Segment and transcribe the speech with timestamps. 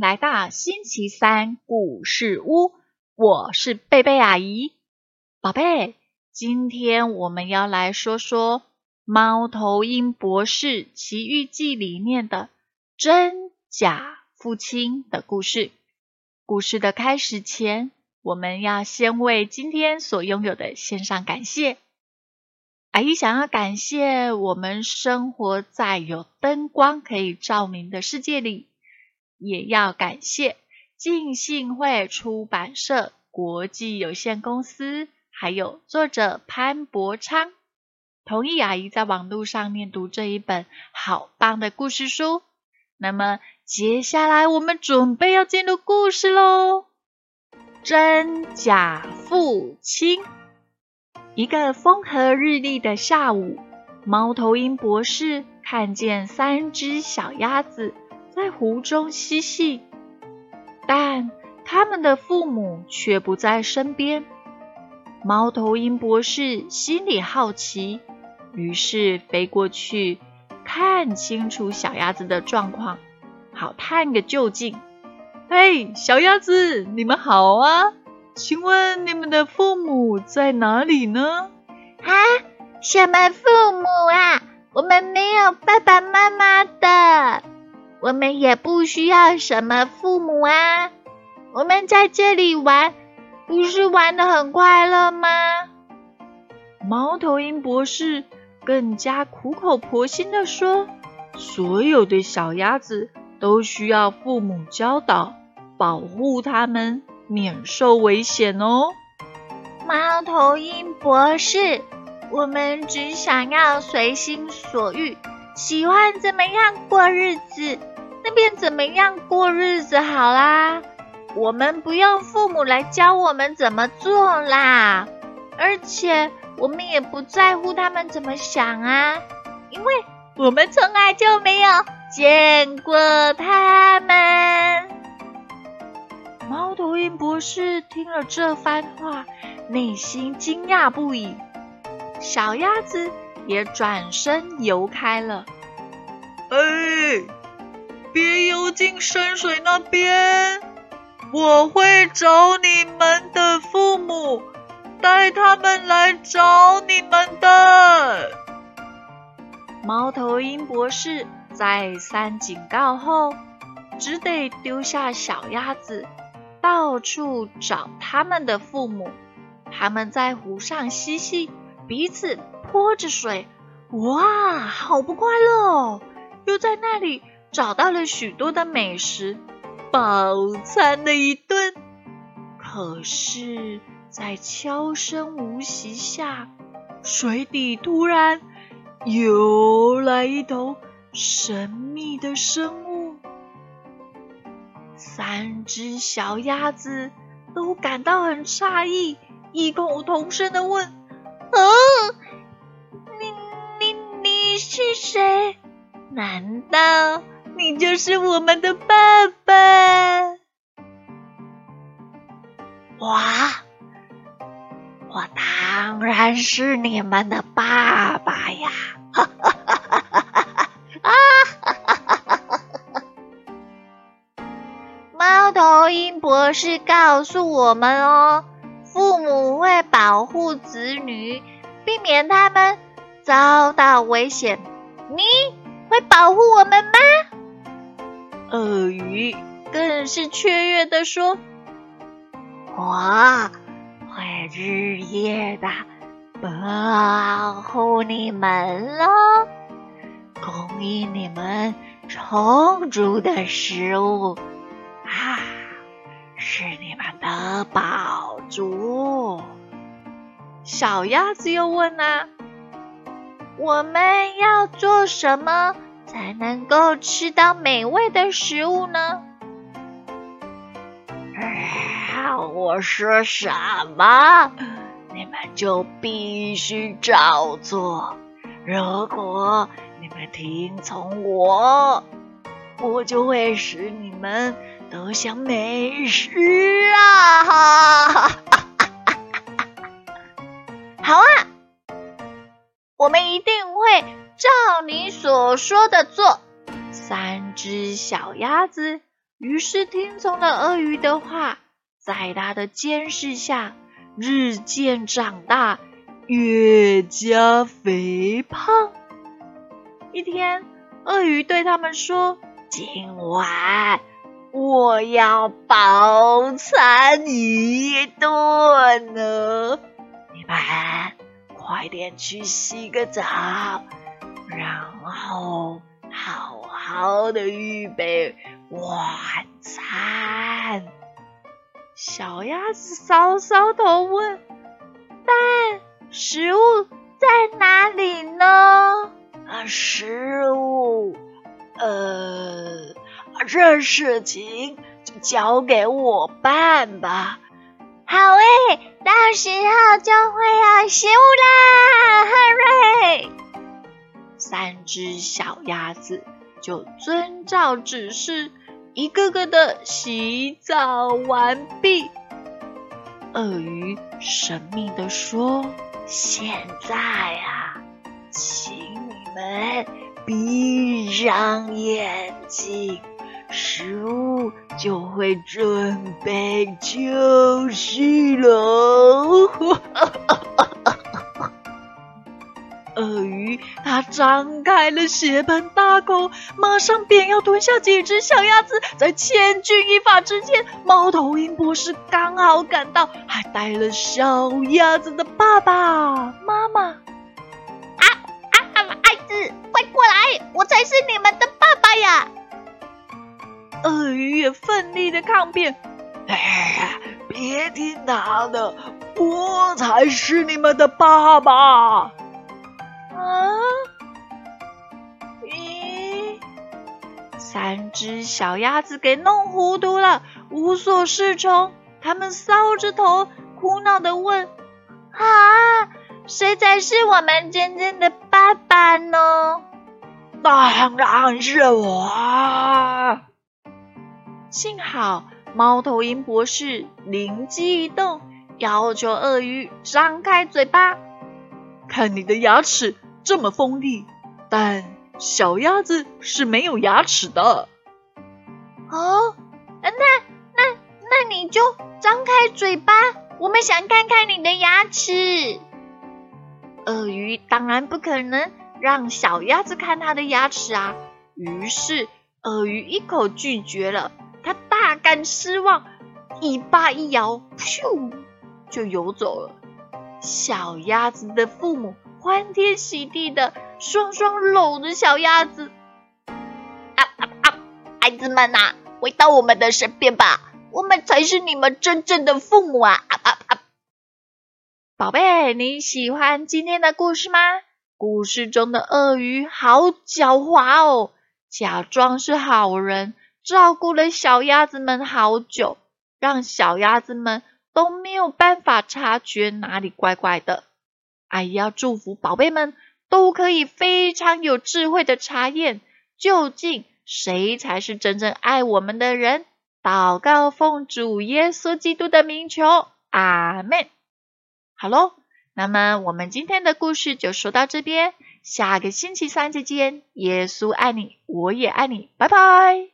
[0.00, 2.72] 来到星期三故事屋，
[3.14, 4.72] 我是贝贝阿姨。
[5.40, 5.94] 宝贝，
[6.32, 8.60] 今天我们要来说说
[9.04, 12.48] 《猫头鹰博士奇遇记》里面的
[12.96, 15.70] 真假父亲的故事。
[16.44, 21.76] 故事的开始前，我们要先为今天所拥有的献上感谢。
[22.90, 28.66] 阿姨想要感谢我们生活在有灯光可以照明的世界里。
[29.38, 30.56] 也要感谢
[30.96, 37.52] 浸信会出版社国际有限公司，还有作者潘伯昌，
[38.24, 42.42] 同意阿姨在网络上面读这一本好棒的故事书。
[42.96, 46.86] 那么接下来我们准备要进入故事喽。
[47.84, 50.20] 真假父亲。
[51.36, 53.60] 一个风和日丽的下午，
[54.04, 57.94] 猫头鹰博士看见三只小鸭子。
[58.38, 59.80] 在湖中嬉戏，
[60.86, 61.32] 但
[61.64, 64.24] 他们的父母却不在身边。
[65.24, 67.98] 猫头鹰博士心里好奇，
[68.52, 70.18] 于是飞过去
[70.64, 72.98] 看清楚小鸭子的状况，
[73.52, 74.78] 好探个究竟。
[75.50, 77.92] 嘿，小鸭子，你们好啊！
[78.36, 81.50] 请问你们的父母在哪里呢？
[82.04, 82.14] 啊，
[82.82, 84.40] 什么父母啊？
[84.74, 87.42] 我们没有爸爸妈妈的。
[88.00, 90.90] 我们也不需要什么父母啊！
[91.52, 92.94] 我们在这里玩，
[93.46, 95.28] 不是玩的很快乐吗？
[96.86, 98.24] 猫头鹰博士
[98.64, 100.86] 更加苦口婆心的说
[101.36, 103.10] ：“所有的小鸭子
[103.40, 105.34] 都需要父母教导，
[105.76, 108.92] 保护它们免受危险哦。”
[109.88, 111.80] 猫头鹰博士，
[112.30, 115.16] 我们只想要随心所欲。
[115.58, 117.78] 喜欢怎么样过日子，
[118.22, 120.82] 那便怎么样过日子好啦。
[121.34, 125.08] 我们不用父母来教我们怎么做啦，
[125.58, 129.20] 而且我们也不在乎他们怎么想啊，
[129.70, 130.04] 因为
[130.36, 131.68] 我们从来就没有
[132.14, 134.88] 见过他们。
[136.48, 139.26] 猫头鹰博士听了这番话，
[139.68, 141.36] 内心惊讶不已。
[142.20, 143.10] 小鸭子。
[143.48, 145.44] 也转身游开了。
[146.50, 147.24] 哎，
[148.12, 150.60] 别游进深水那边！
[151.32, 154.42] 我会找你们的父母，
[155.00, 158.30] 带他们来找你们的。
[159.82, 163.34] 猫头鹰博士再三警告后，
[163.98, 166.06] 只得丢下小鸭子，
[166.60, 169.10] 到处找他们的父母。
[169.70, 171.50] 他们在湖上嬉戏，
[171.86, 172.38] 彼此。
[172.70, 173.48] 泼着水，
[173.90, 176.00] 哇，好不快乐哦！
[176.44, 179.36] 又在那里找到了许多的美食，
[179.90, 180.34] 饱
[180.64, 181.74] 餐了一顿。
[182.58, 183.80] 可是，
[184.10, 186.48] 在悄声无息下，
[187.02, 188.40] 水底突然
[189.04, 190.76] 游来一头
[191.12, 193.16] 神秘的生物。
[194.96, 197.10] 三只小鸭子
[197.54, 199.16] 都感到很诧异，
[199.52, 200.84] 异口同声的问
[201.52, 201.60] ：“啊！”
[204.78, 205.56] 是谁？
[206.12, 207.20] 难道
[207.56, 209.54] 你就是我们的爸爸？
[213.00, 213.18] 哇！
[215.08, 218.70] 我当然是你们的爸爸呀！
[219.12, 220.22] 哈哈哈哈哈
[220.52, 220.68] 哈！
[221.02, 221.10] 啊
[221.56, 222.60] 哈哈哈
[224.36, 224.44] 哈！
[225.12, 228.44] 猫头鹰博士告诉我们哦，
[228.84, 231.42] 父母会保护子女，
[231.84, 232.78] 避免他们。
[233.28, 234.58] 遭到危险，
[235.10, 235.22] 你
[235.90, 236.90] 会保护我们吗？
[238.50, 239.36] 鳄鱼
[239.70, 241.36] 更是雀跃的说
[242.74, 243.50] ：“我
[244.08, 245.68] 会日夜的
[246.40, 249.10] 保护你们喽，
[250.40, 251.74] 供应你们
[252.08, 254.38] 充足的食物
[255.04, 255.36] 啊，
[256.38, 259.42] 是你们的宝足。”
[260.64, 262.26] 小鸭子又问啊。
[263.58, 265.74] 我们要做什么
[266.06, 269.22] 才能够吃到美味的食物呢？
[272.54, 273.50] 我说什
[273.96, 274.52] 么，
[275.12, 278.16] 你们就必须照做。
[278.64, 279.68] 如果
[280.00, 282.04] 你们听从我，
[282.80, 284.54] 我就会使你们
[284.90, 286.30] 都想美食
[286.94, 287.44] 啊！
[287.44, 288.67] 哈哈哈
[292.98, 294.02] 我们一定会
[294.36, 296.40] 照你所说的做。
[296.90, 299.00] 三只小鸭子
[299.38, 301.58] 于是听从了鳄鱼的话，
[302.04, 303.76] 在他的监视下，
[304.16, 305.78] 日渐长大，
[306.26, 308.92] 越加肥胖。
[310.12, 310.64] 一天，
[311.04, 312.36] 鳄鱼对他们说
[312.68, 314.00] ：“今晚
[314.50, 319.78] 我要饱餐一顿呢，
[320.34, 320.56] 你们
[321.68, 323.20] 快点去洗个澡，
[324.48, 328.34] 然后好好的预备
[328.70, 328.88] 晚
[329.60, 330.86] 餐。”
[331.94, 334.40] 小鸭子搔搔头问
[335.26, 335.80] ：“但
[336.10, 336.58] 食物
[337.18, 339.12] 在哪里呢？”
[339.46, 341.14] 啊，食物，
[341.76, 342.94] 呃，
[343.46, 347.40] 这事情就交给我办吧。
[348.10, 350.38] 好诶，到时候就会
[350.82, 352.24] 有食物啦！
[352.24, 353.30] 哈瑞，
[354.38, 356.24] 三只小鸭子
[356.62, 358.50] 就遵照指示，
[358.94, 362.10] 一个个的洗澡完毕。
[363.34, 365.66] 鳄鱼神秘的说
[366.08, 367.76] ：“现在啊，
[368.30, 369.86] 请你。”们
[370.26, 373.00] 闭上眼睛，
[373.50, 379.48] 食物就会准备就绪了。
[382.94, 388.74] 鳄鱼它张开了血盆大口，马上便要吞下几只小鸭子。
[388.96, 396.96] 在千钧一发之间，猫头鹰博士刚好赶到，还带了小鸭子的爸爸妈妈。
[399.70, 400.50] 快过来！
[400.54, 402.26] 我才是你们的爸爸呀！
[403.84, 405.76] 鳄鱼也奋力的抗辩
[406.28, 406.94] ：“哎，
[407.28, 408.74] 别听他的，
[409.16, 412.12] 我才是你们的爸爸！”
[413.14, 413.58] 啊？
[415.44, 416.38] 咦？
[417.38, 421.72] 三只小鸭子给弄糊涂了，无所适从。
[422.00, 423.28] 他们搔着头，
[423.60, 424.48] 苦恼的问
[425.10, 425.88] ：“啊，
[426.26, 429.62] 谁才是我们真正的爸爸呢？”
[430.42, 432.08] 当然是我。
[434.50, 438.20] 幸好猫头鹰博士灵机一动，
[438.58, 440.96] 要求鳄鱼张开嘴巴。
[441.88, 444.04] 看你的牙齿这么锋利，
[444.48, 444.84] 但
[445.18, 447.68] 小鸭子是没有牙齿的。
[448.90, 449.36] 哦，
[449.82, 451.60] 那那那你就
[452.00, 452.92] 张开嘴巴，
[453.38, 455.60] 我们想看看你的牙齿。
[456.86, 458.50] 鳄鱼当然不可能。
[458.80, 460.94] 让小鸭子看它的牙齿啊！
[461.34, 462.06] 于是
[462.44, 464.12] 鳄鱼一口拒绝了，
[464.48, 465.84] 他大感失望，
[466.40, 468.10] 尾巴一摇，咻，
[468.70, 469.54] 就游走了。
[470.22, 475.70] 小鸭子的父母欢天喜地的双双搂着小鸭子，
[476.26, 477.58] 啊啊啊！
[478.00, 480.40] 孩子们呐，回到我们的身边吧，
[480.70, 483.04] 我们才是你们真正的父母啊！
[483.06, 483.60] 啊啊啊！
[484.96, 487.38] 宝贝，你喜欢今天的故事吗？
[487.98, 491.10] 故事中的鳄鱼好狡猾哦，
[491.50, 495.78] 假装是好人，照顾了小鸭子们好久，
[496.18, 497.42] 让小鸭子们
[497.72, 500.64] 都没有办法察觉哪里怪怪的。
[501.28, 502.74] 阿姨要祝福宝贝们
[503.08, 505.80] 都可以非常有智慧的查验，
[506.16, 509.44] 究竟谁才是真正爱我们的人。
[509.82, 513.88] 祷告奉主耶稣基督的名求，阿门。
[514.74, 515.12] 好喽。
[515.54, 518.14] 那么，我们今天的故事就说到这边，
[518.44, 520.02] 下个星期三再见。
[520.12, 522.90] 耶稣爱你，我也爱你，拜拜。